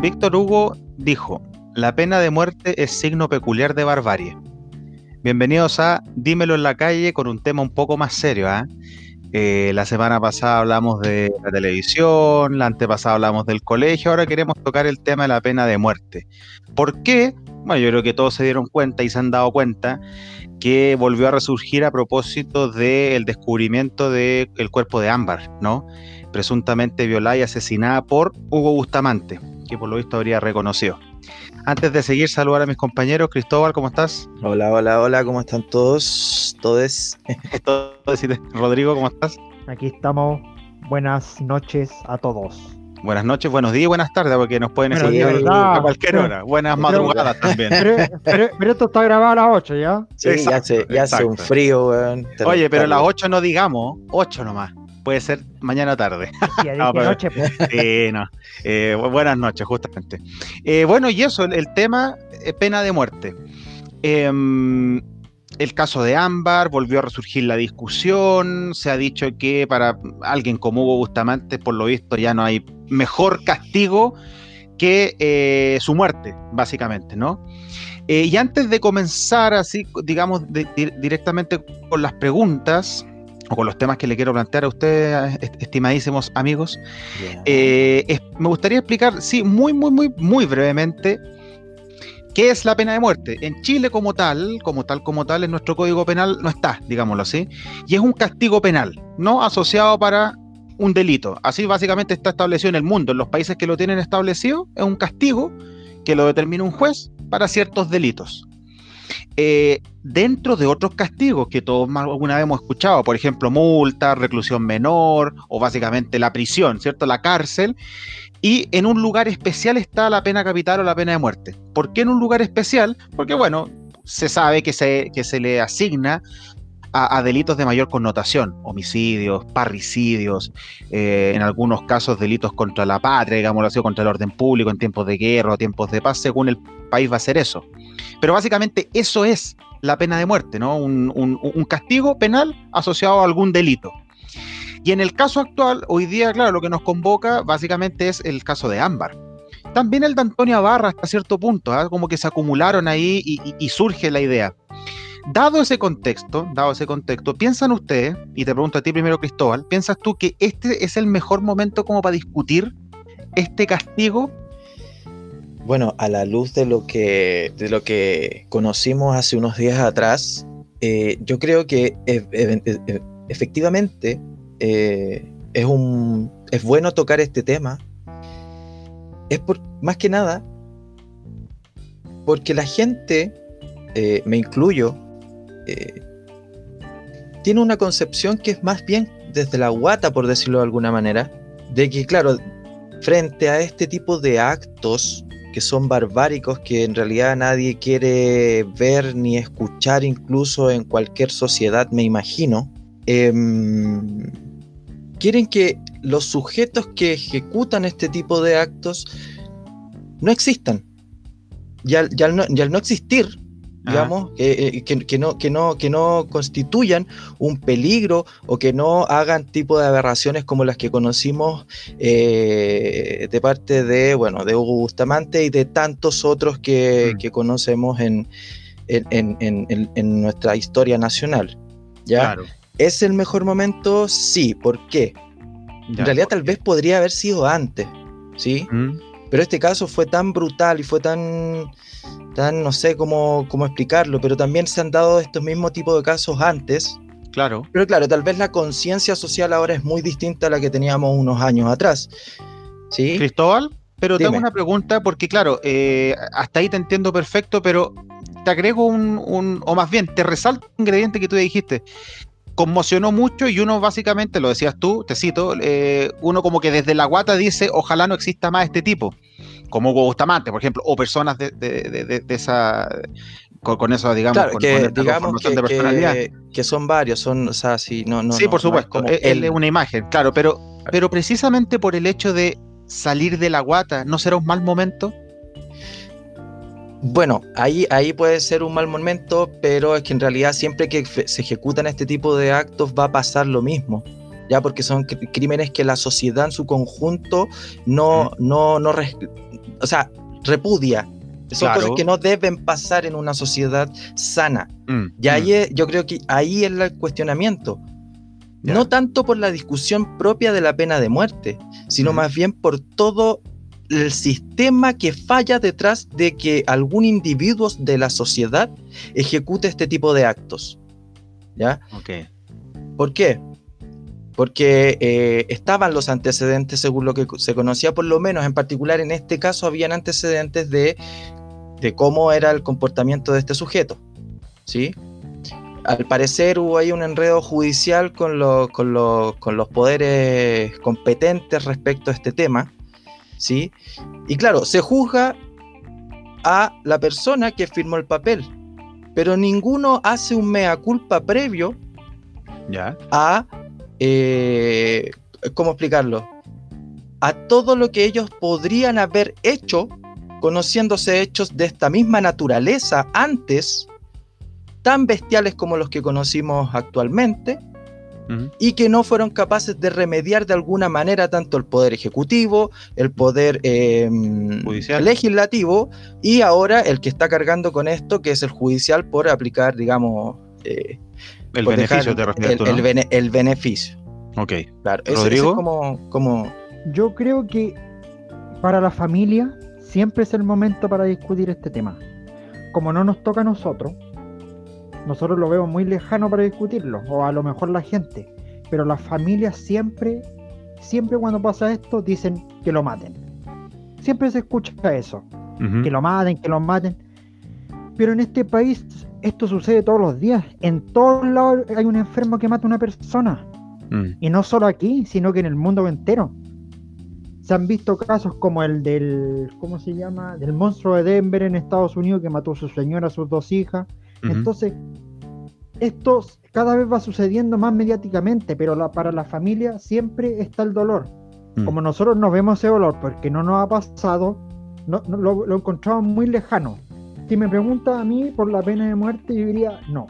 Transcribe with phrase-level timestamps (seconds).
[0.00, 1.42] Víctor Hugo dijo,
[1.74, 4.34] la pena de muerte es signo peculiar de barbarie.
[5.22, 8.48] Bienvenidos a Dímelo en la calle con un tema un poco más serio.
[8.48, 8.64] ¿ah?
[9.34, 14.54] Eh, la semana pasada hablamos de la televisión, la antepasada hablamos del colegio, ahora queremos
[14.64, 16.26] tocar el tema de la pena de muerte.
[16.74, 17.34] ¿Por qué?
[17.66, 20.00] Bueno, yo creo que todos se dieron cuenta y se han dado cuenta
[20.60, 25.86] que volvió a resurgir a propósito del descubrimiento del cuerpo de Ámbar, ¿no?
[26.32, 29.38] Presuntamente violada y asesinada por Hugo Bustamante,
[29.70, 30.98] que por lo visto habría reconocido.
[31.64, 33.28] Antes de seguir, saludar a mis compañeros.
[33.30, 34.28] Cristóbal, ¿cómo estás?
[34.42, 36.56] Hola, hola, hola, ¿cómo están todos?
[36.60, 37.16] Todes.
[38.52, 39.36] Rodrigo, ¿cómo estás?
[39.68, 40.40] Aquí estamos.
[40.88, 42.76] Buenas noches a todos.
[43.02, 46.42] Buenas noches, buenos días y buenas tardes, porque nos pueden seguir a cualquier hora.
[46.42, 47.70] Buenas madrugadas también.
[48.24, 50.06] Pero, esto está grabado a las 8, ¿ya?
[50.16, 50.56] Sí, ya,
[51.02, 52.26] hace, un frío, weón.
[52.44, 54.72] Oye, pero a las 8 no digamos, 8 nomás.
[55.04, 56.30] Puede ser mañana tarde.
[56.62, 57.52] Sí, no, noche, pues.
[58.12, 58.28] no.
[58.64, 60.20] Eh, buenas noches, justamente.
[60.64, 63.34] Eh, bueno, y eso, el, el tema, eh, pena de muerte.
[64.02, 64.30] Eh,
[65.58, 70.56] el caso de Ámbar, volvió a resurgir la discusión, se ha dicho que para alguien
[70.56, 74.14] como Hugo Bustamante, por lo visto, ya no hay mejor castigo
[74.78, 77.44] que su muerte, básicamente, ¿no?
[78.08, 80.42] Y antes de comenzar así, digamos,
[80.74, 83.04] directamente con las preguntas
[83.50, 86.78] o con los temas que le quiero plantear a ustedes, estimadísimos amigos,
[87.44, 91.18] eh, me gustaría explicar, sí, muy, muy, muy, muy brevemente,
[92.34, 93.38] ¿Qué es la pena de muerte?
[93.40, 97.22] En Chile como tal, como tal, como tal, en nuestro código penal no está, digámoslo
[97.22, 97.48] así,
[97.88, 100.36] y es un castigo penal, no asociado para
[100.78, 101.38] un delito.
[101.42, 103.12] Así básicamente está establecido en el mundo.
[103.12, 105.52] En los países que lo tienen establecido, es un castigo
[106.04, 108.46] que lo determina un juez para ciertos delitos.
[109.36, 114.64] Eh, dentro de otros castigos que todos alguna vez hemos escuchado, por ejemplo, multa, reclusión
[114.64, 117.06] menor o básicamente la prisión, ¿cierto?
[117.06, 117.76] La cárcel,
[118.42, 121.54] y en un lugar especial está la pena capital o la pena de muerte.
[121.74, 122.96] ¿Por qué en un lugar especial?
[123.14, 123.68] Porque, bueno,
[124.04, 126.22] se sabe que se, que se le asigna
[126.92, 130.52] a, delitos de mayor connotación, homicidios, parricidios,
[130.90, 134.78] eh, en algunos casos delitos contra la patria, digámoslo así, contra el orden público en
[134.78, 136.58] tiempos de guerra o tiempos de paz, según el
[136.90, 137.64] país va a ser eso.
[138.20, 140.76] Pero básicamente eso es la pena de muerte, ¿no?
[140.76, 143.90] un castigo penal asociado a algún delito.
[144.82, 148.42] Y en el caso actual, hoy día, claro, lo que nos convoca básicamente es el
[148.44, 149.16] caso de Ámbar.
[149.74, 151.88] También el de Antonio Barra hasta cierto punto, ¿ah?
[151.88, 154.54] como que se acumularon ahí y, surge la idea.
[155.32, 159.66] Dado ese contexto, dado ese contexto, ¿piensan ustedes, y te pregunto a ti primero Cristóbal,
[159.66, 162.74] ¿piensas tú que este es el mejor momento como para discutir
[163.36, 164.30] este castigo?
[165.70, 170.44] Bueno, a la luz de lo que, de lo que conocimos hace unos días atrás,
[170.80, 174.20] eh, yo creo que e, e, e, efectivamente
[174.58, 177.78] eh, es, un, es bueno tocar este tema,
[179.28, 180.42] es por, más que nada
[182.26, 183.32] porque la gente,
[183.94, 184.96] eh, me incluyo,
[187.44, 191.30] tiene una concepción que es más bien desde la guata, por decirlo de alguna manera,
[191.72, 192.38] de que, claro,
[193.02, 199.14] frente a este tipo de actos que son barbáricos, que en realidad nadie quiere ver
[199.14, 202.72] ni escuchar incluso en cualquier sociedad, me imagino,
[203.06, 204.30] em,
[205.18, 209.06] quieren que los sujetos que ejecutan este tipo de actos
[210.20, 210.84] no existan.
[211.84, 213.26] Y al, no, existir,
[213.82, 217.06] digamos, eh, que, no, que, no, que no constituyan
[217.38, 221.66] un peligro o que no hagan tipo de aberraciones como las que conocimos
[221.98, 227.28] eh, de parte de, bueno, de Hugo Bustamante y de tantos otros que, mm.
[227.28, 228.28] conocemos en,
[228.88, 231.58] en, nuestra historia nacional.
[232.04, 232.34] ¿ya?
[232.34, 232.44] Claro.
[232.78, 234.08] ¿Es el mejor momento?
[234.08, 234.54] Sí.
[234.54, 235.14] ¿Por qué?
[235.98, 237.86] en realidad tal vez podría haber sido antes,
[238.36, 238.66] ¿sí?
[238.70, 239.09] Mm.
[239.30, 241.70] Pero este caso fue tan brutal y fue tan,
[242.34, 246.02] tan no sé cómo, cómo explicarlo, pero también se han dado estos mismos tipos de
[246.02, 246.98] casos antes.
[247.32, 247.62] Claro.
[247.72, 251.16] Pero claro, tal vez la conciencia social ahora es muy distinta a la que teníamos
[251.16, 252.08] unos años atrás.
[252.90, 253.18] ¿Sí?
[253.18, 253.70] Cristóbal,
[254.00, 257.94] pero tengo una pregunta porque claro, eh, hasta ahí te entiendo perfecto, pero
[258.44, 261.84] te agrego un, un, o más bien, te resalto un ingrediente que tú dijiste
[262.60, 266.94] conmocionó mucho y uno básicamente, lo decías tú, te cito, eh, uno como que desde
[266.94, 269.14] la guata dice, ojalá no exista más este tipo,
[269.70, 272.86] como Hugo Bustamante, por ejemplo, o personas de, de, esa...
[273.62, 276.14] Con, eso, digamos, con, que, digamos que, de personalidad.
[276.52, 279.66] Que, son varios, son, o sea, sí, no, no Sí, por supuesto, él es una
[279.66, 280.60] imagen, claro, pero,
[280.90, 285.14] pero precisamente por el hecho de salir de la guata, ¿no será un mal momento?
[287.02, 291.04] Bueno, ahí, ahí puede ser un mal momento, pero es que en realidad siempre que
[291.06, 294.04] se ejecutan este tipo de actos va a pasar lo mismo,
[294.50, 297.48] ya porque son crímenes que la sociedad en su conjunto
[297.86, 298.94] no, no, no
[299.80, 300.10] o sea,
[300.44, 301.08] repudia.
[301.52, 304.68] Son cosas que no deben pasar en una sociedad sana.
[304.86, 305.74] Mm, y ahí mm.
[305.74, 307.80] yo creo que ahí es el cuestionamiento.
[308.62, 311.58] No tanto por la discusión propia de la pena de muerte,
[311.88, 313.40] sino más bien por todo
[313.90, 318.70] el sistema que falla detrás de que algún individuo de la sociedad
[319.14, 320.78] ejecute este tipo de actos.
[321.56, 321.80] ¿Ya?
[321.92, 322.10] Ok.
[322.96, 323.40] ¿Por qué?
[324.34, 329.00] Porque eh, estaban los antecedentes según lo que se conocía, por lo menos en particular
[329.00, 330.96] en este caso habían antecedentes de,
[331.80, 333.98] de cómo era el comportamiento de este sujeto.
[334.64, 334.92] ¿Sí?
[335.84, 338.38] al parecer hubo ahí un enredo judicial con,
[338.68, 342.72] con, los poderes competentes respecto a este tema,
[343.40, 343.72] ¿sí?
[344.28, 345.34] Y claro, se juzga
[346.44, 348.44] a la persona que firmó el papel,
[349.14, 351.74] pero ninguno hace un mea culpa previo
[352.70, 352.96] ¿Ya?
[353.10, 353.46] a,
[353.98, 355.10] eh,
[355.54, 356.28] ¿cómo explicarlo?
[357.20, 359.88] A todo lo que ellos podrían haber hecho
[360.40, 363.86] conociéndose hechos de esta misma naturaleza antes
[364.82, 367.58] tan bestiales como los que conocimos actualmente
[368.58, 373.10] y que no fueron capaces de remediar de alguna manera tanto el poder ejecutivo, el
[373.10, 374.62] poder em,
[375.00, 375.90] legislativo
[376.22, 380.36] y ahora el que está cargando con esto, que es el judicial por aplicar, digamos,
[380.64, 380.98] eh,
[381.54, 382.14] el beneficio,
[383.10, 383.98] el, beneficio.
[384.36, 384.52] Ok.
[384.82, 385.54] Claro, Rodrigo.
[385.56, 386.52] como, como...
[386.92, 387.74] Yo creo que
[388.60, 391.98] para la familia siempre es el momento para discutir este tema.
[392.72, 393.92] Como no nos toca a nosotros,
[395.06, 398.32] nosotros lo vemos muy lejano para discutirlo, o a lo mejor la gente,
[398.70, 400.22] pero las familias siempre,
[400.80, 403.14] siempre cuando pasa esto dicen que lo maten.
[404.00, 405.22] Siempre se escucha eso,
[405.82, 406.96] que lo maten, que lo maten.
[407.96, 410.44] Pero en este país esto sucede todos los días.
[410.60, 413.44] En todos lados hay un enfermo que mata a una persona.
[413.90, 414.12] Mm.
[414.20, 416.32] Y no solo aquí, sino que en el mundo entero.
[417.42, 420.36] Se han visto casos como el del, ¿cómo se llama?
[420.36, 423.50] Del monstruo de Denver en Estados Unidos que mató a su señora, a sus dos
[423.50, 423.86] hijas.
[424.22, 424.72] Entonces,
[425.80, 431.08] esto cada vez va sucediendo más mediáticamente, pero para la familia siempre está el dolor.
[431.56, 431.64] Mm.
[431.64, 434.36] Como nosotros no vemos ese dolor porque no nos ha pasado,
[434.86, 436.78] no, lo, encontramos muy lejano.
[437.28, 440.06] Si me pregunta a mí por la pena de muerte, yo diría no.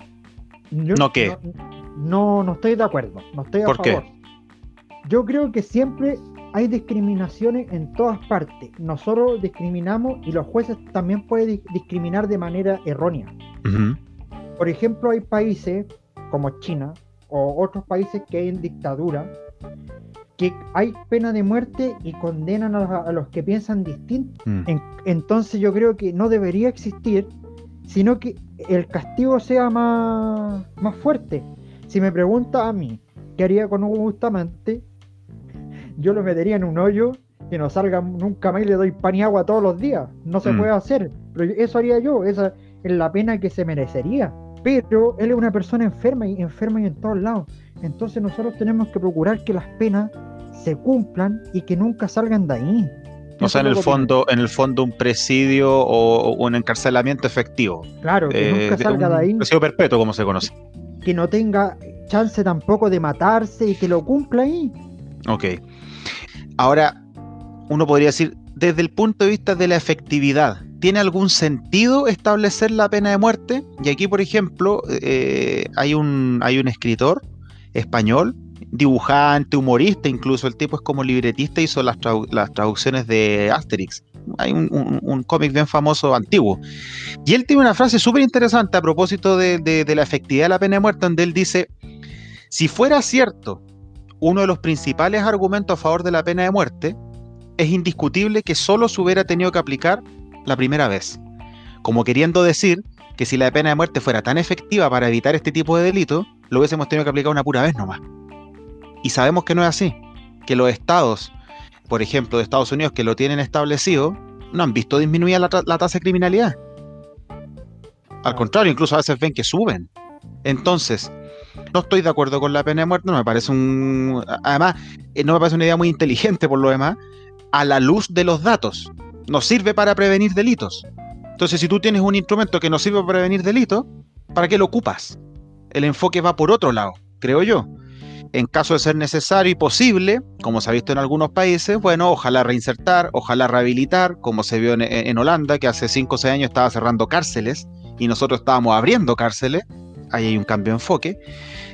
[0.70, 1.36] ¿No qué?
[1.96, 3.20] No, no, estoy de acuerdo.
[3.34, 4.00] No estoy a ¿Por Qué?
[5.08, 6.18] Yo creo que siempre
[6.52, 8.70] hay discriminaciones en todas partes.
[8.78, 13.26] Nosotros discriminamos y los jueces también pueden discriminar de manera errónea.
[14.56, 15.86] Por ejemplo, hay países
[16.30, 16.92] como China
[17.28, 19.30] o otros países que hay en dictadura
[20.40, 24.42] que hay pena de muerte y condenan a, los que piensan distinto.
[24.46, 24.64] Mm.
[25.04, 27.28] entonces yo creo que no debería existir,
[27.86, 28.36] sino que
[28.70, 31.42] el castigo sea más, más fuerte.
[31.88, 33.00] Si me pregunta a mí
[33.36, 34.82] qué haría con un Bustamante,
[35.98, 37.12] yo lo metería en un hoyo
[37.50, 40.08] que no salga nunca más y le doy pan y agua todos los días.
[40.24, 40.56] No se mm.
[40.56, 41.10] puede hacer.
[41.34, 42.24] Pero eso haría yo.
[42.24, 44.32] Esa la pena que se merecería.
[44.62, 47.46] Pero él es una persona enferma y enferma y en todos lados.
[47.82, 50.10] Entonces nosotros tenemos que procurar que las penas
[50.64, 52.90] se cumplan y que nunca salgan de ahí.
[53.40, 57.82] O sea, en el fondo, en el fondo un presidio o, un encarcelamiento efectivo.
[58.02, 59.34] Claro, que nunca salga de ahí.
[59.34, 60.52] Presidio perpetuo, como se conoce.
[61.02, 61.78] Que no tenga
[62.08, 64.70] chance tampoco de matarse y que lo cumpla ahí.
[65.26, 65.44] Ok.
[66.58, 67.02] Ahora,
[67.70, 72.70] uno podría decir, desde el punto de vista de la efectividad, ¿tiene algún sentido establecer
[72.70, 73.64] la pena de muerte?
[73.84, 77.22] Y aquí, por ejemplo, eh, hay, un, hay un escritor
[77.74, 78.34] español,
[78.72, 84.02] dibujante, humorista, incluso el tipo es como libretista, hizo las, traducciones de Asterix.
[84.38, 86.58] Hay un, cómic bien famoso antiguo.
[87.24, 90.76] Y él tiene una frase súper interesante a propósito de la efectividad de la pena
[90.76, 91.68] de muerte, donde él dice,
[92.48, 93.62] si fuera cierto
[94.20, 96.96] uno de los principales argumentos a favor de la pena de muerte,
[97.56, 100.02] es indiscutible que solo se hubiera tenido que aplicar
[100.46, 101.20] la primera vez,
[101.82, 102.82] como queriendo decir
[103.16, 106.26] que si la pena de muerte fuera tan efectiva para evitar este tipo de delitos,
[106.48, 108.00] lo hubiésemos tenido que aplicar una pura vez nomás.
[109.02, 109.94] Y sabemos que no es así,
[110.46, 111.32] que los estados,
[111.88, 114.16] por ejemplo, de Estados Unidos que lo tienen establecido,
[114.52, 116.54] no han visto disminuir la, la tasa de criminalidad.
[118.24, 119.88] Al contrario, incluso a veces ven que suben.
[120.44, 121.10] Entonces,
[121.72, 124.24] no estoy de acuerdo con la pena de muerte, no me parece un...
[124.44, 124.76] Además,
[125.14, 126.96] eh, no me parece una idea muy inteligente por lo demás,
[127.52, 128.90] a la luz de los datos.
[129.30, 130.84] No sirve para prevenir delitos.
[131.30, 133.84] Entonces, si tú tienes un instrumento que no sirve para prevenir delitos,
[134.34, 135.20] ¿para qué lo ocupas?
[135.70, 137.64] El enfoque va por otro lado, creo yo.
[138.32, 142.10] En caso de ser necesario y posible, como se ha visto en algunos países, bueno,
[142.10, 146.48] ojalá reinsertar, ojalá rehabilitar, como se vio en, Holanda, que hace 5 o 6 años
[146.48, 147.68] estaba cerrando cárceles
[148.00, 149.62] y nosotros estábamos abriendo cárceles
[150.12, 151.18] ahí hay un cambio de enfoque.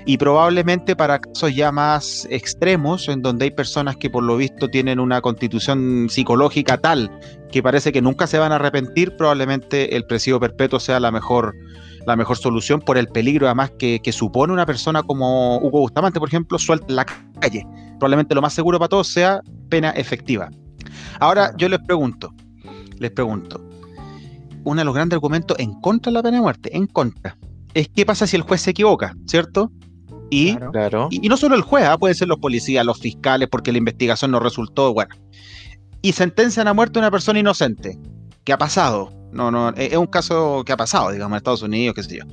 [0.04, 4.68] Y probablemente para casos ya más extremos, en donde hay personas que por lo visto
[4.68, 7.10] tienen una constitución psicológica tal
[7.50, 11.54] que parece que nunca se van a arrepentir, probablemente el presidio perpetuo sea la mejor,
[12.06, 16.28] la mejor solución por el peligro además que, supone una persona como Hugo Bustamante, por
[16.28, 17.06] ejemplo, suelta en la
[17.40, 17.66] calle.
[17.98, 20.50] Probablemente lo más seguro para todos sea pena efectiva.
[21.18, 22.32] Ahora yo les pregunto,
[22.98, 23.60] les pregunto,
[24.64, 27.36] uno de los grandes argumentos en contra de la pena de muerte, en contra,
[27.76, 29.70] es qué pasa si el juez se equivoca, ¿cierto?
[30.30, 30.56] Y,
[31.10, 31.98] y, no solo el juez, ¿ah?
[31.98, 35.14] pueden ser los policías, los fiscales, porque la investigación no resultó, bueno.
[36.00, 37.98] Y sentencian a muerte a una persona inocente.
[38.44, 39.12] ¿Qué ha pasado?
[39.30, 42.16] No, no, e, es un caso que ha pasado, digamos, en Estados Unidos, qué sé
[42.16, 42.24] yo.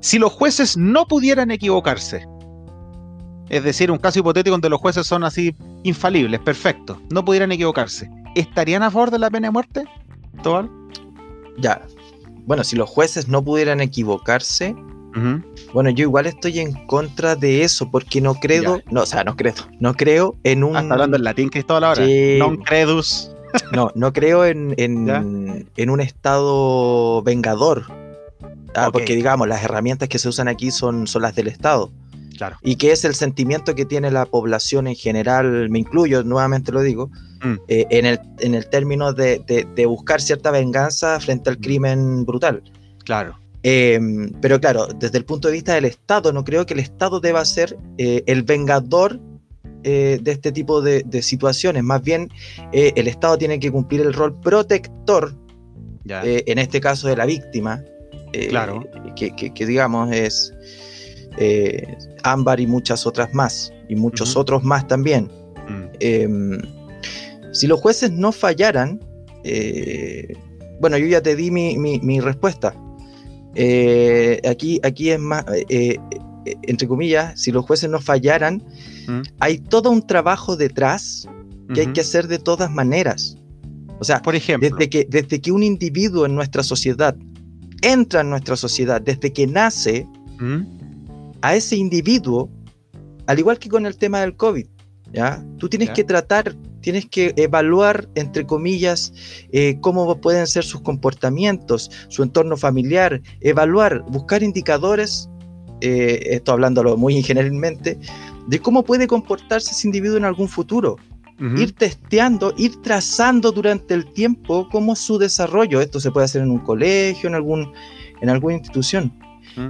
[0.00, 2.26] Si los jueces no pudieran equivocarse,
[3.48, 8.10] es decir, un caso hipotético donde los jueces son así infalibles, perfectos, no pudieran equivocarse,
[8.34, 9.84] ¿estarían a favor de la pena de muerte?
[10.42, 10.68] ¿Tobal?
[11.58, 11.80] Ya.
[12.44, 14.74] Bueno, si los jueces no pudieran equivocarse,
[15.72, 19.36] bueno, yo igual estoy en contra de eso, porque no creo, no, o sea, no
[19.36, 20.76] creo, no creo en un...
[20.76, 22.04] Ah, hablando en latín, Cristóbal, ahora.
[22.38, 23.28] Non credus.
[23.70, 27.84] No, no creo en, en, un estado vengador.
[28.74, 31.92] Ah, porque digamos, las herramientas que se usan aquí son, son las del Estado.
[32.36, 32.56] Claro.
[32.62, 36.80] Y que es el sentimiento que tiene la población en general, me incluyo, nuevamente lo
[36.80, 37.10] digo,
[37.42, 37.54] mm.
[37.68, 39.42] eh, en, el, en el término de,
[39.74, 41.60] de, buscar cierta venganza frente al mm.
[41.60, 42.62] crimen brutal.
[43.04, 43.42] Claro.
[43.62, 47.20] Em, pero claro, desde el punto de vista del Estado, no creo que el Estado
[47.20, 49.20] deba ser eh, el vengador
[49.84, 51.84] eh, de este tipo de, situaciones.
[51.84, 52.28] Más bien,
[52.72, 55.34] eh, el Estado tiene que cumplir el rol protector,
[56.04, 57.84] en este caso de la víctima,
[58.48, 58.84] claro.
[59.14, 60.52] que, digamos es
[62.22, 65.30] Ámbar y muchas otras más, y muchos otros más también.
[65.68, 65.84] Mm.
[66.00, 66.58] Em,
[67.52, 69.00] si los jueces no fallaran,
[70.80, 72.74] bueno, yo ya te di mi respuesta.
[73.54, 75.98] Eh, aquí, aquí es más, eh,
[76.46, 78.62] eh, entre comillas, si los jueces no fallaran,
[79.06, 79.20] mm.
[79.40, 81.28] hay todo un trabajo detrás
[81.74, 83.36] que hay que hacer de todas maneras.
[83.98, 87.16] O sea, por ejemplo, desde que, desde que un individuo en nuestra sociedad
[87.80, 90.06] entra en nuestra sociedad, desde que nace,
[90.38, 90.62] mm.
[91.42, 92.50] A ese individuo,
[93.26, 94.66] al igual que con el tema del COVID,
[95.12, 95.44] ¿ya?
[95.58, 99.14] Tú tienes que tratar tienes que evaluar, entre comillas,
[99.52, 105.30] eh, cómo pueden ser sus comportamientos, su entorno familiar, evaluar, buscar indicadores,
[105.80, 107.98] eh, esto hablándolo muy generalmente,
[108.46, 110.96] de cómo puede comportarse ese individuo en algún futuro.
[111.56, 116.52] Ir testeando, ir trazando durante el tiempo cómo su desarrollo, esto se puede hacer en
[116.52, 117.72] un colegio, en, algún,
[118.20, 119.12] en alguna institución.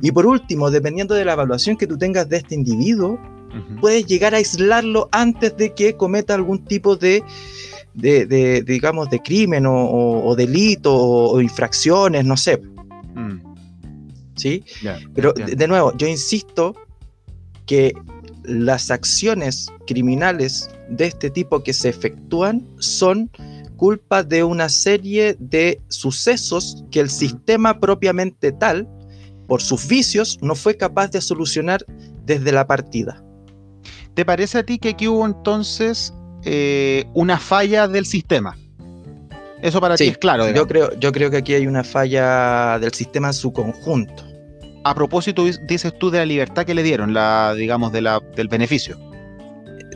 [0.01, 3.19] Y por último, dependiendo de la evaluación que tú tengas de este individuo,
[3.81, 7.23] puedes llegar a aislarlo antes de que cometa algún tipo de,
[7.95, 12.61] de, digamos, de crimen o, delito o, infracciones, no sé.
[13.15, 13.41] Mm.
[14.37, 14.65] ¿Sí?
[15.15, 16.75] Pero de nuevo, yo insisto
[17.67, 17.93] que
[18.45, 23.31] las acciones criminales de este tipo que se efectúan son
[23.77, 28.89] culpa de una serie de sucesos que el sistema propiamente tal,
[29.47, 31.85] por sus vicios, no fue capaz de solucionar
[32.25, 33.23] desde la partida.
[34.15, 36.13] ¿Te parece a ti que aquí hubo entonces
[36.45, 38.57] eh, una falla del sistema?
[39.63, 40.51] Eso para ti es claro.
[40.51, 44.25] Yo creo, yo creo que aquí hay una falla del sistema en su conjunto.
[44.85, 48.49] A propósito, dices tú de la libertad que le dieron, la, digamos, de la, del
[48.49, 48.99] beneficio.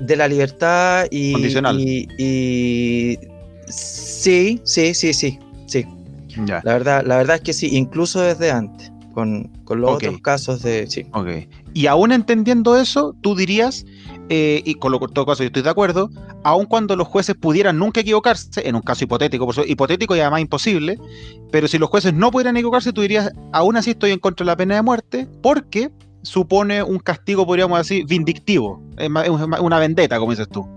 [0.01, 1.33] De la libertad y.
[1.33, 1.81] Condicional.
[1.81, 3.19] Y,
[3.67, 5.39] sí, sí, sí, sí.
[5.67, 5.85] sí.
[6.47, 10.87] La, verdad, la verdad es que sí, incluso desde antes, con, los otros casos de.
[10.89, 11.07] Sí.
[11.15, 11.49] Ok.
[11.73, 13.87] Y aún entendiendo eso, tú dirías
[14.29, 16.11] eh, y con lo todo caso yo estoy de acuerdo,
[16.45, 20.21] aun cuando los jueces pudieran nunca equivocarse, en un caso hipotético, por eso, hipotético y
[20.21, 20.99] además imposible,
[21.51, 24.49] pero si los jueces no pudieran equivocarse, tú dirías, aún así estoy en contra de
[24.49, 25.91] la pena de muerte, porque
[26.23, 30.69] supone un castigo, podríamos decir, vindictivo, es una vendetta, como dices tú.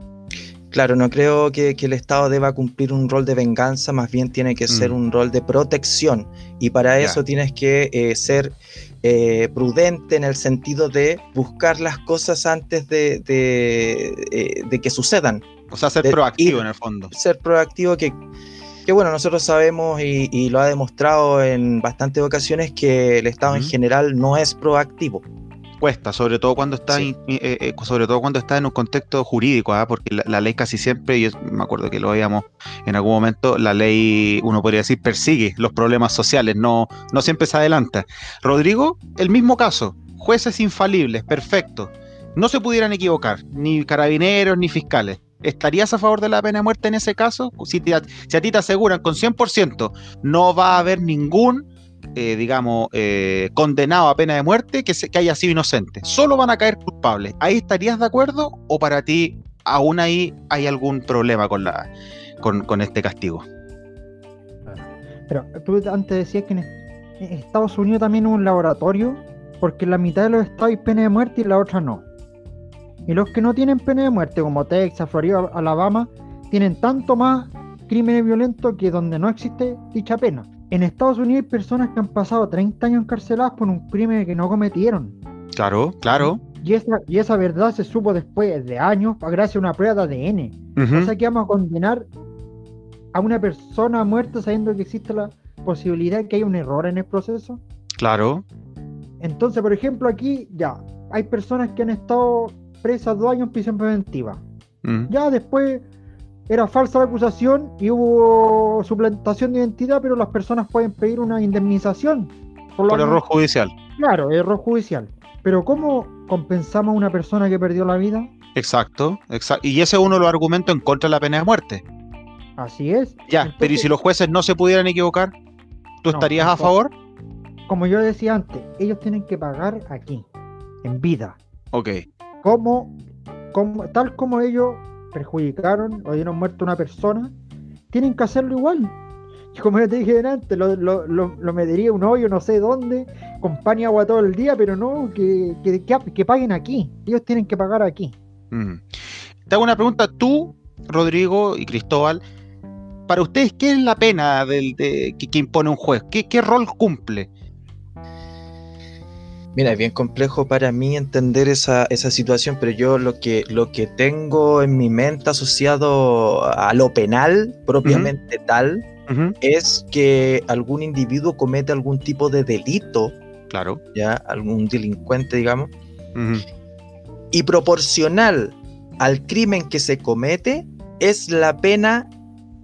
[0.70, 4.54] Claro, no creo que, el Estado deba cumplir un rol de venganza, más bien tiene
[4.54, 4.96] que ser mm.
[4.96, 6.28] un rol de protección.
[6.60, 8.54] Y para eso tienes que eh, ser
[9.02, 13.24] eh, prudente en el sentido de buscar las cosas antes de,
[14.32, 15.42] eh, que sucedan.
[15.72, 17.10] O sea, ser proactivo en el fondo.
[17.12, 18.14] Ser proactivo que,
[18.86, 23.64] que bueno, nosotros sabemos y, lo ha demostrado en bastantes ocasiones que el Estado en
[23.64, 25.24] general no es proactivo
[25.80, 29.74] cuesta, sobre todo cuando está eh, eh, sobre todo cuando está en un contexto jurídico,
[29.74, 29.88] ¿ah?
[29.88, 32.44] porque la, ley casi siempre, y me acuerdo que lo veíamos
[32.86, 37.48] en algún momento, la ley, uno podría decir, persigue los problemas sociales, no, no siempre
[37.48, 38.06] se adelanta.
[38.42, 41.92] Rodrigo, el mismo caso, jueces infalibles, perfecto,
[42.36, 45.22] no se pudieran equivocar, ni carabineros ni fiscales.
[45.42, 47.54] ¿Estarías a favor de la pena de muerte en ese caso?
[47.64, 47.82] Si,
[48.28, 51.66] si a ti te aseguran con 100%, no va a haber ningún
[52.16, 56.02] eh, digamos, eh, condenado a pena de muerte que, que haya sido inocente.
[56.04, 57.34] Solo van a caer culpables.
[57.40, 61.90] ¿Ahí estarías de acuerdo o para ti aún ahí hay algún problema con, la,
[62.42, 63.44] con, este castigo?
[65.28, 66.66] Pero tú antes decías que en
[67.20, 69.16] Estados Unidos también es un laboratorio
[69.60, 72.04] porque en la mitad de los estados hay pena de muerte y la otra no.
[73.08, 76.08] Y los que no tienen pena de muerte, como Texas, Florida, Alabama,
[76.52, 77.48] tienen tanto más
[77.88, 80.44] crímenes violentos que donde no existe dicha pena.
[80.72, 84.36] En Estados Unidos hay personas que han pasado 30 años encarceladas por un crimen que
[84.36, 85.12] no cometieron.
[85.56, 86.40] Claro, claro.
[86.64, 90.30] Y esa, y esa verdad se supo después de años gracias a una prueba de
[90.30, 91.02] ADN.
[91.02, 92.06] O sea que vamos a condenar
[93.14, 95.30] a una persona muerta sabiendo que existe la
[95.66, 97.60] posibilidad de que haya un error en el proceso.
[97.98, 98.44] Claro.
[99.20, 100.76] Entonces, por ejemplo, aquí ya
[101.12, 102.48] hay personas que han estado
[102.82, 104.38] presas dos años en prisión preventiva.
[104.84, 105.10] Mm.
[105.10, 105.82] Ya después
[106.50, 111.42] era falsa la acusación y hubo suplantación de identidad, pero las personas pueden pedir una
[111.42, 112.28] indemnización.
[112.76, 113.70] Por, error judicial.
[113.98, 115.08] Claro, error judicial.
[115.44, 118.28] Pero ¿cómo compensamos a una persona que perdió la vida?
[118.56, 119.68] Exacto, exacto.
[119.68, 121.84] Y ese es uno de los argumentos en contra de la pena de muerte.
[122.58, 123.16] Así es.
[123.30, 125.32] Ya, pero ¿y si los jueces no se pudieran equivocar?
[126.04, 126.90] ¿Tú estarías a favor?
[127.68, 130.26] Como yo decía antes, ellos tienen que pagar aquí,
[130.84, 131.38] en vida.
[131.72, 131.90] Ok.
[132.42, 132.98] Como,
[133.52, 134.76] como, tal como ellos
[135.14, 137.32] perjudicaron o dieron muerte a una persona,
[137.92, 138.90] tienen que hacerlo igual.
[139.56, 143.06] Y como ya te dije antes, lo, lo, lo, metería un hoyo no sé dónde,
[143.40, 146.92] con pan y agua todo el día, pero no, que, que, paguen aquí.
[147.06, 148.12] Ellos tienen que pagar aquí.
[148.52, 148.76] Mm.
[149.48, 150.56] Te hago una pregunta, tú,
[150.88, 152.22] Rodrigo y Cristóbal,
[153.08, 156.04] para ustedes, ¿qué es la pena del, de, que, impone un juez?
[156.12, 157.30] ¿Qué, ¿Qué rol cumple?
[159.60, 163.88] Mira, es bien complejo para mí entender esa, situación, pero yo lo que, lo que
[163.88, 168.82] tengo en mi mente asociado a lo penal, propiamente tal,
[169.42, 173.12] es que algún individuo comete algún tipo de delito.
[173.50, 173.82] Claro.
[173.96, 175.70] Ya, algún delincuente, digamos.
[177.32, 178.56] Y proporcional
[179.00, 180.66] al crimen que se comete
[181.02, 182.10] es la pena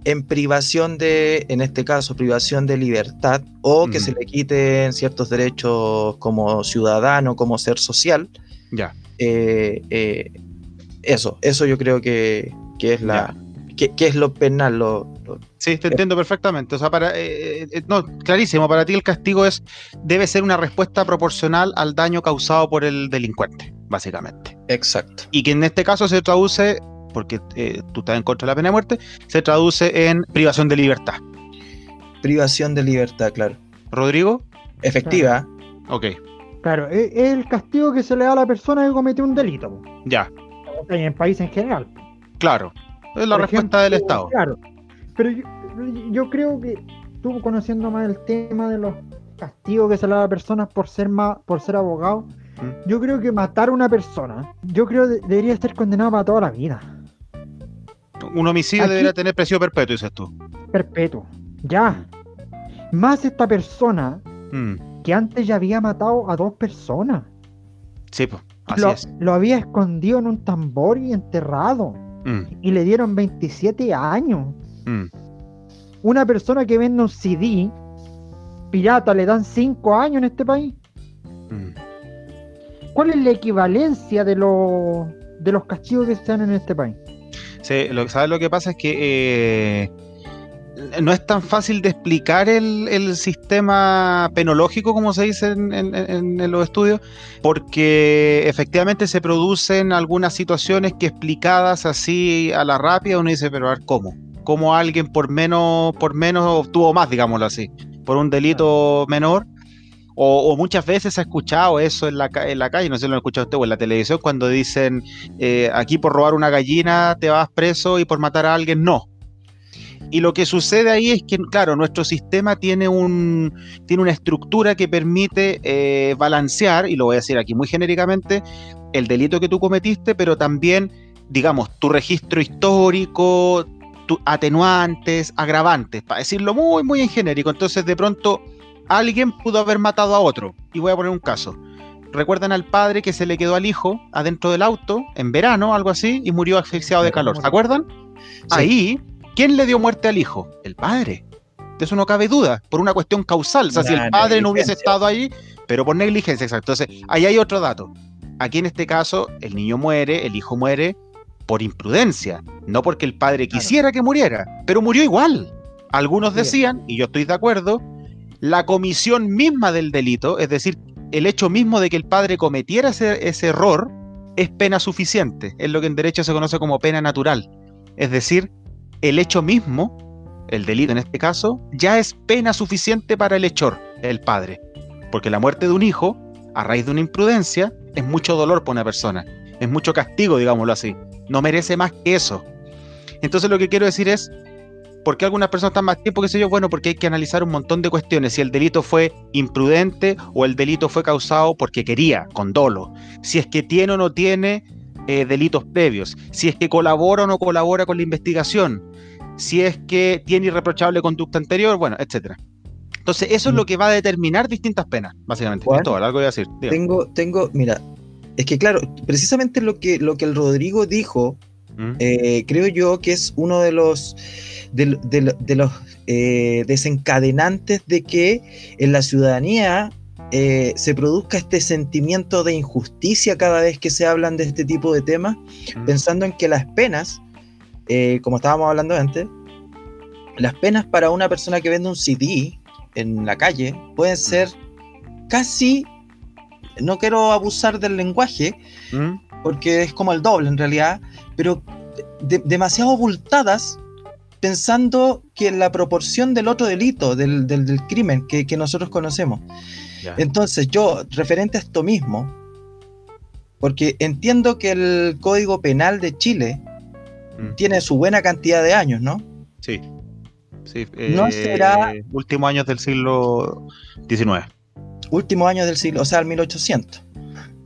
[0.06, 5.28] en privación de, en este caso, privación de libertad o que se le quiten ciertos
[5.30, 8.30] derechos como ciudadano, como ser social.
[8.70, 8.94] Ya.
[9.18, 10.32] Eh, eh,
[11.02, 13.34] eso, eso yo creo que, es la...
[13.76, 14.78] Que, es lo penal.
[14.78, 15.12] Lo,
[15.58, 16.76] sí, te entiendo perfectamente.
[16.76, 19.64] O sea, para, eh, no, clarísimo, para ti el castigo es
[20.04, 24.56] debe ser una respuesta proporcional al daño causado por el delincuente, básicamente.
[24.68, 25.24] Exacto.
[25.32, 26.78] Y que en este caso se traduce
[27.16, 30.68] porque eh, tú estás en contra de la pena de muerte, se traduce en privación
[30.68, 31.14] de libertad.
[32.20, 33.56] Privación de libertad, claro.
[33.90, 34.42] ¿Rodrigo?
[34.82, 35.48] Efectiva.
[35.88, 36.04] Ok.
[36.60, 39.80] Claro, es, el castigo que se le da a la persona que cometió un delito.
[40.04, 40.30] Ya.
[40.90, 41.86] En el país en general.
[42.36, 42.70] Claro.
[43.14, 44.28] Es la respuesta del Estado.
[44.28, 44.58] Claro.
[45.16, 45.30] Pero
[46.10, 46.74] yo, creo que
[47.22, 48.94] tú conociendo más el tema de los
[49.38, 52.26] castigos que se le da a personas por ser más, por ser abogado,
[52.60, 52.90] mm.
[52.90, 56.40] yo creo que matar a una persona, yo creo que debería ser condenado para toda
[56.42, 56.95] la vida.
[58.36, 60.30] Un homicidio debería tener presión perpetuo, dices tú.
[60.70, 61.26] Perpetuo.
[61.62, 62.06] Ya.
[62.92, 64.20] Más esta persona
[64.52, 65.02] mm.
[65.02, 67.24] que antes ya había matado a dos personas.
[68.12, 68.42] Sí, pues.
[68.66, 69.08] Así lo, es.
[69.20, 71.94] lo había escondido en un tambor y enterrado.
[72.26, 72.42] Mm.
[72.60, 74.54] Y le dieron 27 años.
[74.84, 75.04] Mm.
[76.02, 77.70] Una persona que vende un CD
[78.70, 80.74] pirata le dan 5 años en este país.
[82.92, 85.06] ¿Cuál es la equivalencia de, los
[85.40, 86.96] de los castigos que se dan en este país?
[87.92, 88.70] Lo, ¿Sabes lo que pasa?
[88.70, 89.90] Es que eh,
[91.00, 97.00] no es tan fácil de explicar el, sistema penológico, como se dice en, los estudios,
[97.42, 103.68] porque efectivamente se producen algunas situaciones que explicadas así a la rápida uno dice, pero
[103.68, 104.14] a ver, ¿cómo?
[104.44, 107.70] ¿Cómo alguien por menos, por menos obtuvo más, digámoslo así,
[108.04, 109.46] por un delito menor?
[110.18, 113.18] O, muchas veces se ha escuchado eso en la, calle, no sé si lo han
[113.18, 115.02] escuchado usted o en la televisión, cuando dicen
[115.38, 119.10] eh, aquí por robar una gallina te vas preso y por matar a alguien no.
[120.10, 123.52] Y lo que sucede ahí es que, claro, nuestro sistema tiene, un,
[123.86, 128.42] tiene una estructura que permite eh, balancear, y lo voy a decir aquí muy genéricamente,
[128.92, 130.92] el delito que tú cometiste, pero también,
[131.28, 133.66] digamos, tu registro histórico,
[134.06, 137.50] tu atenuantes, agravantes, para decirlo muy, muy en genérico.
[137.50, 138.40] Entonces, de pronto
[138.88, 140.54] alguien pudo haber matado a otro.
[140.72, 141.56] Y voy a poner un caso.
[142.12, 145.90] Recuerdan al padre que se le quedó al hijo adentro del auto en verano, algo
[145.90, 147.36] así, y murió asfixiado de calor.
[147.40, 147.86] ¿Se acuerdan?
[148.50, 149.00] Ahí,
[149.34, 150.48] ¿quién le dio muerte al hijo?
[150.64, 151.24] El padre.
[151.78, 153.68] De eso no cabe duda, por una cuestión causal.
[153.68, 155.30] O sea, si el padre no hubiese estado ahí,
[155.66, 156.72] pero por negligencia, exacto.
[156.72, 157.92] Entonces, ahí hay otro dato.
[158.38, 160.96] Aquí en este caso, el niño muere, el hijo muere
[161.44, 165.52] por imprudencia, no porque el padre quisiera que muriera, pero murió igual.
[165.92, 167.80] Algunos decían, y yo estoy de acuerdo,
[168.40, 170.78] la comisión misma del delito, es decir,
[171.12, 173.90] el hecho mismo de que el padre cometiera ese, error,
[174.36, 175.54] es pena suficiente.
[175.58, 177.48] Es lo que en derecho se conoce como pena natural.
[177.96, 178.50] Es decir,
[179.00, 183.78] el hecho mismo, el delito en este caso, ya es pena suficiente para el hechor,
[184.02, 184.60] el padre.
[185.10, 186.16] Porque la muerte de un hijo,
[186.54, 189.24] a raíz de una imprudencia, es mucho dolor para una persona.
[189.60, 190.94] Es mucho castigo, digámoslo así.
[191.28, 192.44] No merece más que eso.
[193.22, 194.30] Entonces lo que quiero decir es,
[195.06, 196.48] ¿Por qué algunas personas están más tiempo, que sé yo?
[196.48, 198.32] Bueno, porque hay que analizar un montón de cuestiones.
[198.32, 202.92] Si el delito fue imprudente o el delito fue causado porque quería, con dolo.
[203.22, 204.64] Si es que tiene o no tiene
[205.06, 206.16] eh, delitos previos.
[206.32, 208.82] Si es que colabora o no colabora con la investigación.
[209.36, 212.36] Si es que tiene irreprochable conducta anterior, bueno, etcétera.
[212.98, 215.66] Entonces, eso es lo que va a determinar distintas penas, básicamente.
[215.70, 216.48] algo voy a decir.
[216.60, 217.80] Tengo, tengo, mira,
[218.36, 221.38] es que claro, precisamente lo que, lo que el Rodrigo dijo,
[221.76, 221.92] ¿Mm?
[221.98, 224.16] eh, creo yo que es uno de los
[224.72, 225.72] de, los
[226.06, 229.90] eh, desencadenantes de que en la ciudadanía
[230.32, 234.92] eh, se produzca este sentimiento de injusticia cada vez que se hablan de este tipo
[234.92, 235.36] de temas,
[235.86, 237.20] pensando en que las penas,
[238.22, 239.26] como estábamos hablando antes,
[240.38, 242.58] las penas para una persona que vende un CD
[242.94, 244.48] en la calle pueden ser
[245.28, 245.84] casi,
[246.80, 248.54] no quiero abusar del lenguaje,
[249.46, 251.00] porque es como el doble en realidad,
[251.36, 251.62] pero
[252.20, 253.78] demasiado abultadas
[254.40, 259.38] pensando que la proporción del otro delito, del, crimen que, nosotros conocemos.
[260.16, 262.28] Entonces, yo, referente a esto mismo,
[263.60, 266.60] porque entiendo que el Código Penal de Chile
[267.38, 267.54] mm.
[267.54, 269.22] tiene su buena cantidad de años, ¿no?
[269.60, 269.80] Sí.
[270.64, 271.94] sí no eh, será.
[272.10, 273.68] Últimos años del siglo
[274.08, 274.52] XIX.
[275.12, 277.06] Últimos años del siglo, o sea, el 1800.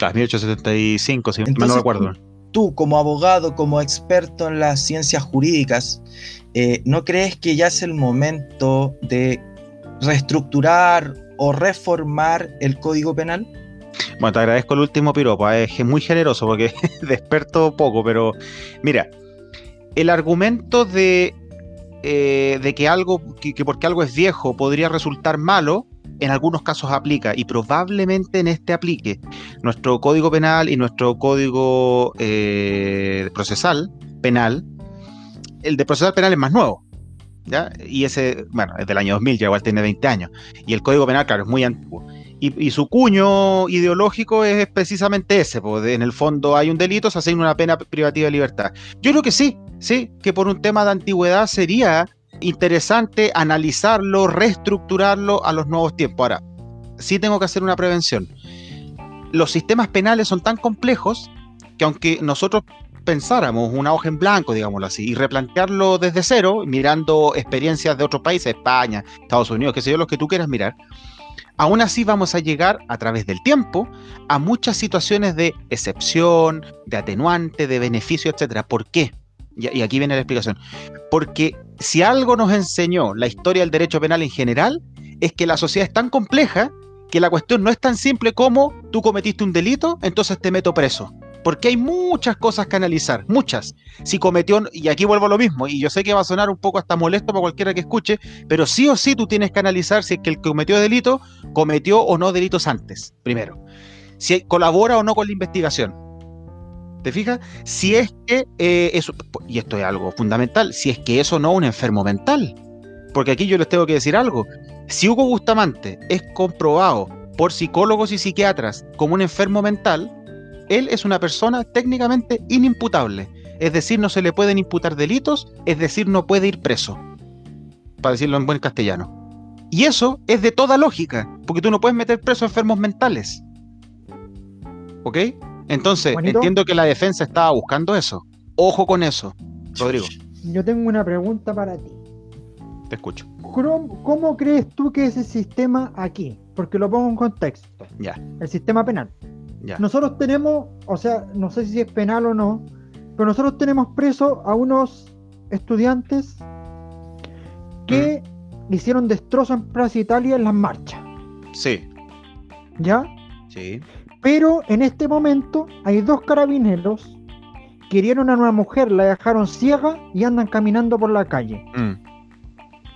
[0.01, 2.15] Claro, 1875, si no recuerdo.
[2.53, 6.03] Tú, como abogado, como experto en las ciencias jurídicas,
[6.55, 9.39] eh, ¿no crees que ya es el momento de
[10.01, 13.47] reestructurar o reformar el Código Penal?
[14.19, 18.33] Bueno, te agradezco el último piropo, eh, es muy generoso porque de experto poco, pero
[18.83, 19.11] mira,
[19.97, 21.35] el argumento de,
[22.03, 25.87] eh, de que algo, que, porque algo es viejo podría resultar malo,
[26.21, 29.21] en algunos casos aplica y probablemente en este aplique.
[29.63, 32.13] Nuestro código penal y nuestro código
[33.35, 33.91] procesal
[34.23, 34.65] penal
[35.63, 36.85] el de procesal penal es más nuevo.
[37.45, 37.71] ¿ya?
[37.87, 40.31] Y ese, bueno, es del año 2000, ya igual tiene 20 años.
[40.67, 42.07] Y el Código Penal, claro, es muy antiguo.
[42.43, 47.19] Y, su cuño ideológico es precisamente ese, pues en el fondo hay un delito, se
[47.19, 48.73] asigna una pena privativa de libertad.
[49.03, 52.07] Yo creo que sí, sí, que por un tema de antigüedad sería
[52.40, 56.25] interesante analizarlo, reestructurarlo a los nuevos tiempos.
[56.25, 56.43] Ahora,
[56.99, 58.29] sí tengo que hacer una prevención.
[59.33, 61.31] Los sistemas penales son tan complejos
[61.79, 62.62] que aunque nosotros
[63.05, 68.23] pensáramos una hoja en blanco, digámoslo así, y replantearlo desde cero, mirando experiencias de otros
[68.23, 70.75] países, España, Estados Unidos, qué sé yo, los que tú quieras mirar,
[71.57, 73.88] aún así vamos a llegar a través del tiempo
[74.29, 78.62] a muchas situaciones de excepción, de atenuante, de beneficio, etcétera.
[78.62, 79.12] ¿Por qué?
[79.57, 80.57] Y, aquí viene la explicación.
[81.11, 84.83] Porque si algo nos enseñó la historia del derecho penal en general,
[85.21, 86.71] es que la sociedad es tan compleja
[87.11, 90.73] que la cuestión no es tan simple como tú cometiste un delito, entonces te meto
[90.73, 91.12] preso
[91.43, 93.75] porque hay muchas cosas que analizar, muchas.
[94.05, 96.51] Si cometió, y aquí vuelvo a lo mismo, y yo sé que va a sonar
[96.51, 99.61] un poco hasta molesto para cualquiera que escuche, pero sí o sí tú tienes que
[99.61, 101.21] analizar si es que el que cometió delito
[101.53, 103.64] cometió o no delitos antes, primero.
[104.19, 105.95] Si colabora o no con la investigación.
[107.03, 107.41] ¿Te fijas?
[107.65, 109.15] Si es que eh, eso,
[109.49, 112.55] y esto es algo fundamental, si es que eso no es un enfermo mental.
[113.15, 114.47] Porque aquí yo les tengo que decir algo.
[114.89, 120.11] Si Hugo Bustamante es comprobado por psicólogos y psiquiatras como un enfermo mental,
[120.69, 123.29] él es una persona técnicamente inimputable.
[123.59, 126.99] Es decir, no se le pueden imputar delitos, es decir, no puede ir preso.
[128.01, 129.17] Para decirlo en buen castellano.
[129.71, 133.43] Y eso es de toda lógica, porque tú no puedes meter preso a enfermos mentales.
[135.05, 135.19] ¿Ok?
[135.71, 138.27] Entonces, entiendo que la defensa estaba buscando eso.
[138.57, 139.35] Ojo con eso,
[139.79, 140.07] Rodrigo.
[140.45, 141.91] Yo tengo una pregunta para ti.
[142.89, 143.25] Te escucho.
[143.41, 146.39] ¿Cómo, crees tú que es el sistema aquí?
[146.57, 147.87] Porque lo pongo en contexto.
[148.01, 148.21] Ya.
[148.41, 149.09] El sistema penal.
[149.79, 152.65] Nosotros tenemos, o sea, no sé si es penal o no,
[153.17, 155.07] pero nosotros tenemos presos a unos
[155.51, 156.37] estudiantes
[157.87, 158.23] que
[158.69, 158.75] mm.
[158.75, 161.01] hicieron destrozos en Plaza Italia en las marchas.
[161.53, 161.89] Sí.
[162.79, 163.05] ¿Ya?
[163.49, 163.81] Sí.
[164.23, 167.17] Pero en este momento hay dos carabineros
[167.89, 171.65] que hirieron a una mujer, la dejaron ciega y andan caminando por la calle.
[171.77, 171.93] Mm.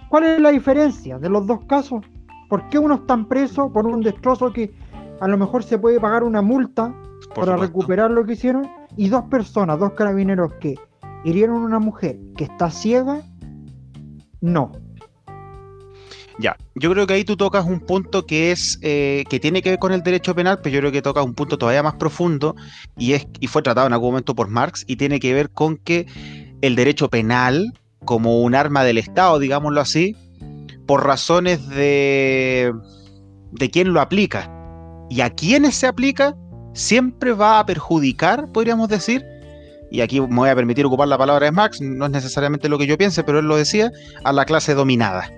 [0.08, 2.04] ¿Cuál es la diferencia de los dos casos?
[2.48, 4.72] ¿Por qué uno está preso por un destrozo que
[5.20, 6.94] a lo mejor se puede pagar una multa
[7.34, 8.68] para recuperar lo que hicieron.
[8.96, 10.76] Y dos personas, dos carabineros que
[11.24, 13.22] hirieron a una mujer que está ciega,
[14.40, 14.72] no.
[16.38, 19.70] Ya, yo creo que ahí tú tocas un punto que es eh, que tiene que
[19.70, 22.56] ver con el derecho penal, pero yo creo que tocas un punto todavía más profundo
[22.98, 25.76] y es y fue tratado en algún momento por Marx y tiene que ver con
[25.76, 26.06] que
[26.60, 27.72] el derecho penal
[28.04, 30.16] como un arma del Estado, digámoslo así,
[30.86, 32.72] por razones de
[33.52, 34.50] de quién lo aplica
[35.10, 36.34] y a quiénes se aplica,
[36.72, 39.24] siempre va a perjudicar, podríamos decir,
[39.92, 42.78] y aquí me voy a permitir ocupar la palabra de Marx, no es necesariamente lo
[42.78, 43.92] que yo piense, pero él lo decía,
[44.24, 45.30] a la clase dominada.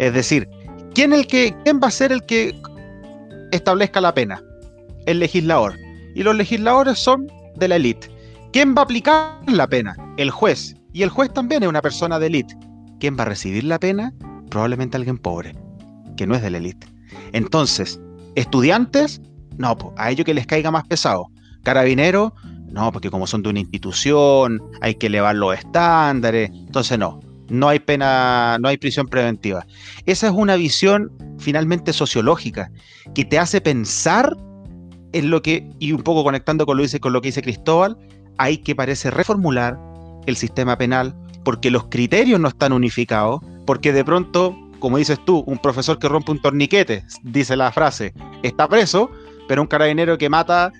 [0.00, 0.48] Es decir,
[0.94, 2.58] ¿quién, el que, ¿quién va a ser el que
[3.52, 4.42] establezca la pena?
[5.04, 5.76] El legislador.
[6.14, 8.10] Y los legisladores son de la élite.
[8.50, 9.94] ¿Quién va a aplicar la pena?
[10.16, 10.74] El juez.
[10.94, 12.56] Y el juez también es una persona de élite.
[12.98, 14.14] ¿Quién va a recibir la pena?
[14.48, 15.54] Probablemente alguien pobre,
[16.16, 16.86] que no es de la élite.
[17.32, 18.00] Entonces,
[18.36, 19.20] estudiantes,
[19.58, 21.26] no, a ellos que les caiga más pesado.
[21.62, 22.32] Carabineros,
[22.70, 26.50] no, porque como son de una institución, hay que elevar los estándares.
[26.54, 29.66] Entonces, no no hay pena, no hay prisión preventiva.
[30.06, 32.70] Esa es una visión finalmente sociológica
[33.14, 34.36] que te hace pensar
[35.12, 37.96] en lo que, y un poco conectando con lo, que dice Cristóbal,
[38.38, 39.78] hay que parece reformular
[40.26, 45.42] el sistema penal porque los criterios no están unificados, porque de pronto, como dices tú,
[45.46, 49.10] un profesor que rompe un torniquete, dice la frase, está preso,
[49.48, 50.72] pero un carabinero que mata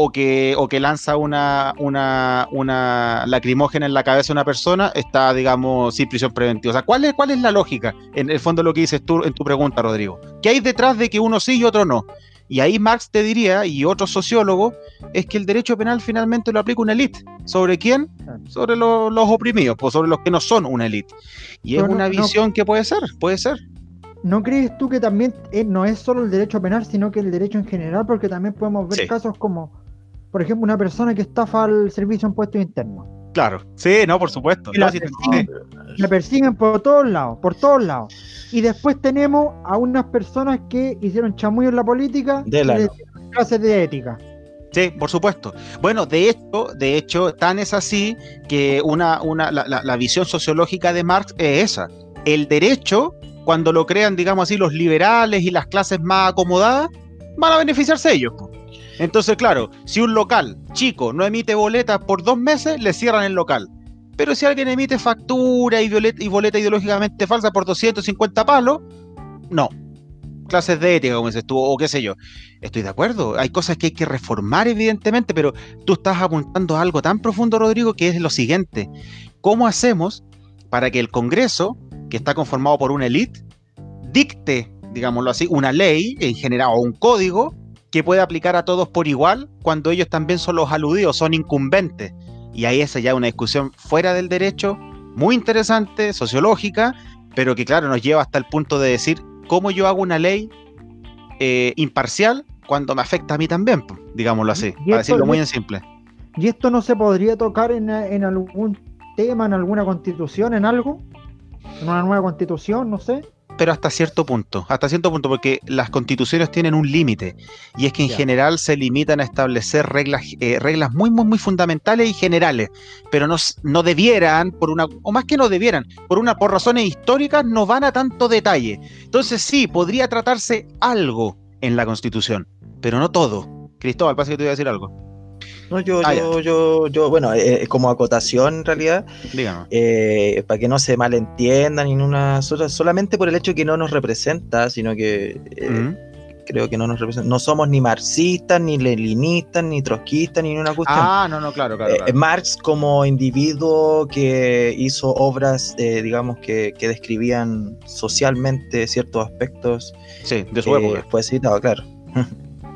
[0.00, 4.92] o que, o que lanza una, una, una lacrimógena en la cabeza de una persona,
[4.94, 6.70] está, digamos, sin prisión preventiva.
[6.70, 7.92] O sea, ¿cuál es, ¿cuál es la lógica?
[8.14, 10.20] En el fondo lo que dices tú en tu pregunta, Rodrigo.
[10.40, 12.06] ¿Qué hay detrás de que uno sí y otro no?
[12.46, 14.72] Y ahí Marx te diría, y otro sociólogo,
[15.14, 17.24] es que el derecho penal finalmente lo aplica una élite.
[17.44, 18.08] ¿Sobre quién?
[18.46, 21.12] Sobre los oprimidos, pues sobre los que no son una élite.
[21.64, 23.58] Y es una visión que puede ser, puede ser.
[24.22, 27.32] ¿No crees tú que también eh, no es solo el derecho penal, sino que el
[27.32, 28.06] derecho en general?
[28.06, 29.87] Porque también podemos ver casos como
[30.30, 33.06] por ejemplo, una persona que estafa al servicio de impuestos internos.
[33.34, 34.72] Claro, sí, no, por supuesto.
[34.74, 34.90] la,
[36.08, 38.14] persiguen, por todos lados, por todos lados.
[38.52, 42.88] Y después tenemos a unas personas que hicieron chamullo en la política de la
[43.30, 44.18] clases de ética.
[44.72, 45.54] Sí, por supuesto.
[45.80, 48.16] Bueno, de hecho, de hecho, tan es así
[48.48, 51.88] que una, una, la, la, visión sociológica de Marx es esa.
[52.24, 53.14] El derecho,
[53.44, 56.88] cuando lo crean, digamos así, los liberales y las clases más acomodadas,
[57.38, 58.32] van a beneficiarse ellos.
[58.98, 63.32] Entonces, claro, si un local chico no emite boletas por dos meses, le cierran el
[63.32, 63.68] local.
[64.16, 65.88] Pero si alguien emite factura y,
[66.28, 68.80] boleta, ideológicamente falsa por 250 palos,
[69.48, 69.68] no.
[70.48, 72.14] Clases de ética, como dices tú, o qué sé yo.
[72.60, 73.38] Estoy de acuerdo.
[73.38, 75.52] Hay cosas que hay que reformar, evidentemente, pero
[75.84, 78.90] tú estás apuntando a algo tan profundo, Rodrigo, que es lo siguiente.
[79.40, 80.24] ¿Cómo hacemos
[80.68, 81.76] para que el Congreso,
[82.10, 83.44] que está conformado por una élite,
[84.12, 87.54] dicte, digámoslo así, una ley en general o un código
[87.90, 92.12] que puede aplicar a todos por igual cuando ellos también son los aludidos, son incumbentes.
[92.52, 94.76] Y ahí esa ya una discusión fuera del derecho,
[95.14, 96.94] muy interesante, sociológica,
[97.34, 100.50] pero que claro, nos lleva hasta el punto de decir cómo yo hago una ley
[101.40, 105.80] eh, imparcial cuando me afecta a mí también, digámoslo así, para decirlo muy en simple.
[106.36, 108.78] ¿Y esto no se podría tocar en, en algún
[109.16, 110.98] tema, en alguna constitución, en algo?
[111.80, 112.90] ¿En una nueva constitución?
[112.90, 113.22] No sé
[113.58, 117.36] pero hasta cierto punto, hasta cierto punto, porque las constituciones tienen un límite,
[117.76, 121.38] y es que en general se limitan a establecer reglas, eh, reglas muy, muy, muy
[121.38, 122.70] fundamentales y generales,
[123.10, 126.84] pero no, no debieran, por una, o más que no debieran, por una, por razones
[126.84, 128.80] históricas, no van a tanto detalle.
[129.02, 132.46] Entonces sí, podría tratarse algo en la constitución,
[132.80, 133.70] pero no todo.
[133.80, 135.07] Cristóbal, parece que te voy a decir algo.
[135.70, 139.04] No, yo, ah, yo, yo, yo, bueno, eh, como acotación en realidad,
[139.70, 143.90] eh, para que no se malentiendan ni una solamente por el hecho que no nos
[143.90, 145.94] representa, sino que eh,
[146.46, 147.28] creo que no nos representa.
[147.28, 150.98] No somos ni marxistas, ni leninistas, ni trotskistas, ni una cuestión.
[151.02, 151.94] Ah, no, no, claro, claro.
[152.14, 159.92] Marx como individuo que hizo obras, digamos, que, que, describían socialmente ciertos aspectos.
[160.24, 161.04] Sí, de su época.
[161.10, 161.84] Fue citado, claro.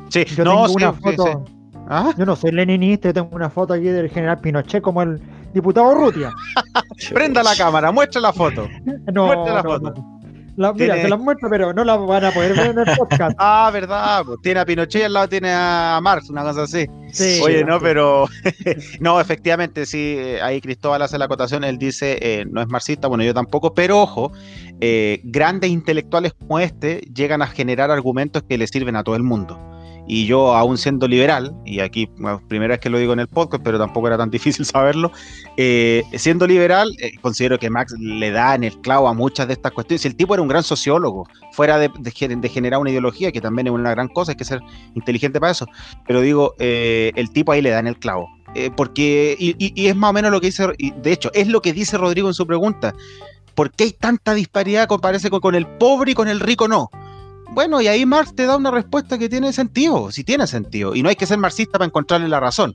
[0.09, 1.45] Sí, yo no, tengo una foto.
[1.89, 2.13] ¿Ah?
[2.17, 5.21] Yo no soy leninista, yo tengo una foto aquí del general Pinochet como el
[5.53, 6.33] diputado Rutia.
[7.13, 8.67] Prenda la cámara, muestra la foto.
[9.13, 9.93] No, muestra la foto.
[10.75, 13.35] mira, te la muestro, pero no la van a poder ver en el podcast.
[13.39, 14.23] ah, verdad.
[14.25, 16.87] Pues, tiene a Pinochet y al lado tiene a Marx, una cosa así.
[17.11, 18.27] Sí, Oye, no, pero.
[19.01, 20.17] no, efectivamente, sí.
[20.41, 21.65] Ahí Cristóbal hace la acotación.
[21.65, 24.31] Él dice, eh, no es marxista, bueno, yo tampoco, pero ojo,
[24.79, 29.23] eh, grandes intelectuales como este llegan a generar argumentos que le sirven a todo el
[29.23, 29.72] mundo
[30.07, 32.09] y yo aún siendo liberal, y aquí
[32.47, 35.11] primera vez que lo digo en el podcast, pero tampoco era tan difícil saberlo,
[35.57, 39.53] eh, siendo liberal, eh, considero que Max le da en el clavo a muchas de
[39.53, 40.05] estas cuestiones.
[40.05, 41.91] El tipo era un gran sociólogo, fuera de,
[42.49, 44.61] generar una ideología, que también es una gran cosa, hay que ser
[44.95, 45.67] inteligente para eso,
[46.07, 48.29] pero digo, eh, el tipo ahí le da en el clavo.
[48.75, 51.73] porque, y, y, es más o menos lo que dice, de hecho, es lo que
[51.73, 52.93] dice Rodrigo en su pregunta
[53.55, 56.89] ¿Por qué hay tanta disparidad con el pobre y con el rico no?
[57.53, 60.95] Bueno, y ahí Marx te da una respuesta que tiene sentido, si tiene sentido.
[60.95, 62.73] Y no hay que ser marxista para encontrarle la razón,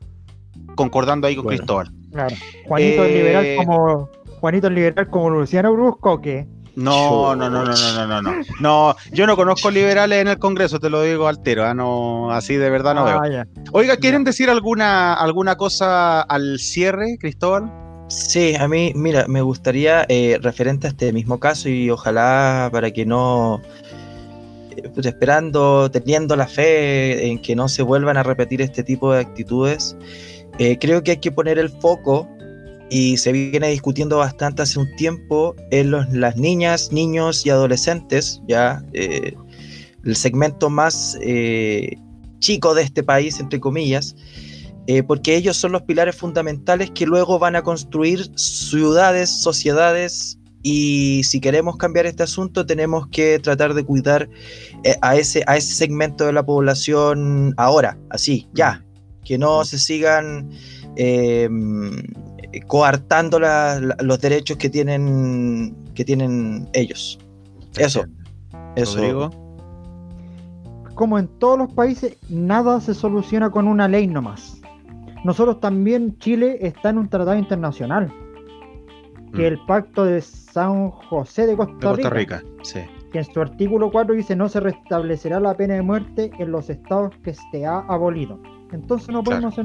[0.77, 1.91] concordando ahí con Cristóbal.
[2.13, 2.37] Claro.
[2.67, 4.09] Juanito es liberal eh, como
[4.41, 8.97] Juanito liberal como Luciano Brusco, que no, no, no, no, no, no, no, no.
[9.13, 11.75] yo no conozco liberales en el Congreso, te lo digo altero, ¿ah?
[11.75, 13.21] no, así de verdad no veo.
[13.21, 17.69] Ah, Oiga, ¿quieren decir alguna, alguna cosa al cierre, Cristóbal?
[18.07, 22.93] Sí, a mí, mira, me gustaría, eh, referente a este mismo caso y ojalá para
[22.93, 23.98] que no, eh,
[24.95, 29.21] pues, esperando, teniendo la fe en que no se vuelvan a repetir este tipo de
[29.21, 29.97] actitudes,
[30.59, 32.29] eh, creo que hay que poner el foco
[32.91, 38.83] y se viene discutiendo bastante hace un tiempo en las niñas, niños y adolescentes, ya
[38.93, 39.35] eh,
[40.05, 41.97] el segmento más eh,
[42.39, 44.17] chico de este país, entre comillas,
[45.07, 51.41] porque ellos son los pilares fundamentales que luego van a construir ciudades, sociedades, y si
[51.41, 54.29] queremos cambiar este asunto tenemos que tratar de cuidar
[55.03, 58.85] a, ese, a ese segmento de la población ahora, así, ya,
[59.25, 60.51] que no se sigan
[60.97, 61.49] eh,
[62.67, 67.19] coartando los derechos que tienen, que tienen ellos.
[67.77, 68.05] Eso.
[68.77, 69.31] Eso.
[70.95, 74.61] Como en todos los países, nada se soluciona con una ley nomás.
[75.25, 78.13] Nosotros también, Chile está en un tratado internacional,
[79.33, 79.53] que mm.
[79.53, 82.43] el Pacto de San José de Costa, Rica,
[83.13, 86.69] que en su artículo 4 dice no se restablecerá la pena de muerte en los
[86.71, 88.39] estados que se ha abolido.
[88.73, 89.57] Entonces no podemos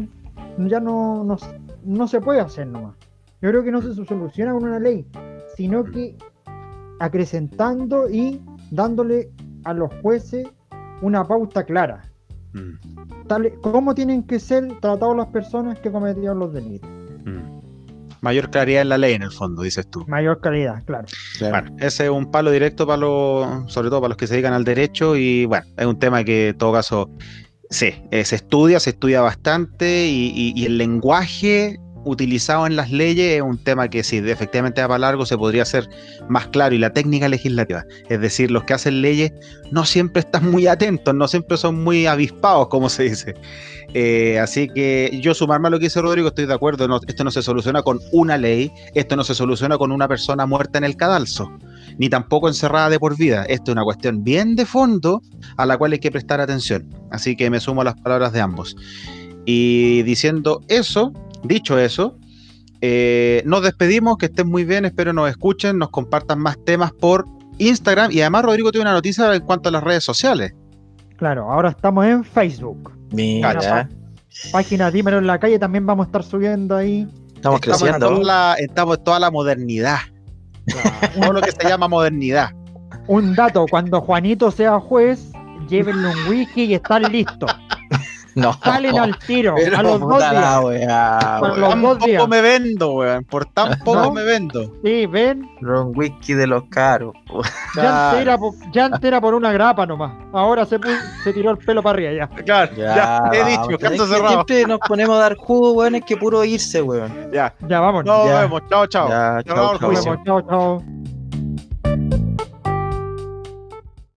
[0.58, 1.38] ya no, no,
[1.84, 2.96] no se puede hacer nomás.
[3.42, 5.06] Yo creo que no se soluciona con una ley,
[5.56, 6.16] sino que
[7.00, 9.32] acrecentando y dándole
[9.66, 10.48] a los jueces
[11.02, 12.02] una pauta clara.
[12.54, 13.28] Mm.
[13.28, 16.90] Tal, ¿Cómo tienen que ser tratados las personas que cometieron los delitos?
[18.24, 20.06] Mayor claridad en la ley, en el fondo, dices tú.
[20.08, 21.06] Mayor claridad, claro.
[21.40, 24.54] Bueno, ese es un palo directo para los, sobre todo para los que se dedican
[24.54, 27.10] al derecho, y bueno, es un tema que en todo caso
[27.74, 33.42] Sí, eh, se estudia, se estudia bastante y, el lenguaje utilizado en las leyes es
[33.42, 35.90] un tema que si efectivamente va para largo se podría hacer
[36.30, 39.32] más claro y la técnica legislativa, es decir, los que hacen leyes
[39.72, 43.34] no siempre están muy atentos, no siempre son muy avispados, como se dice.
[43.96, 47.32] Eh, así que yo sumarme a lo que dice Rodrigo, estoy de acuerdo, esto no
[47.32, 50.96] se soluciona con una ley, esto no se soluciona con una persona muerta en el
[50.96, 51.52] cadalso
[51.98, 53.46] ni tampoco encerrada de por vida.
[53.46, 55.22] Esto es una cuestión bien de fondo
[55.58, 56.90] a la cual hay que prestar atención.
[57.12, 58.76] Así que me sumo a las palabras de ambos.
[59.46, 61.12] Y diciendo eso,
[61.44, 62.18] dicho eso,
[62.82, 67.26] eh, nos despedimos, que estén muy bien, espero nos escuchen, nos compartan más temas por
[67.58, 70.54] Instagram y además Rodrigo tiene una noticia en cuanto a las redes sociales.
[71.18, 72.92] Claro, ahora estamos en Facebook.
[73.12, 73.88] Mira.
[74.52, 77.08] Página Dímelo en la calle también vamos a estar subiendo ahí.
[77.36, 78.22] Estamos, creciendo.
[78.58, 80.00] estamos en toda la modernidad.
[81.22, 82.50] Todo lo que se llama modernidad.
[83.08, 85.32] Un dato, cuando Juanito sea juez,
[85.68, 87.52] llévenle un wiki y están listos.
[88.36, 88.54] No.
[88.64, 89.56] Salen al tiro.
[89.78, 91.40] a los dos días.
[91.40, 93.24] por tan poco me vendo, weón.
[93.26, 94.72] Por tan poco me vendo.
[94.84, 95.50] Sí, ven.
[95.62, 97.14] Ron whisky de los caros.
[97.76, 98.38] Ya entera,
[98.72, 100.14] ya entera por una grapa nomás.
[100.34, 100.80] Ahora se,
[101.24, 102.30] se tiró el pelo para arriba ya.
[102.44, 104.44] Claro, ya, he dicho, caso cerrado.
[104.46, 107.32] Siempre nos ponemos a dar jugo, weón, es que puro irse, weón.
[107.32, 107.54] Ya.
[107.68, 108.04] Ya, vamos.
[108.04, 108.62] Nos vemos.
[108.70, 109.08] Chao, chao.
[109.08, 110.24] chao, chao.
[110.26, 110.84] chao, chao.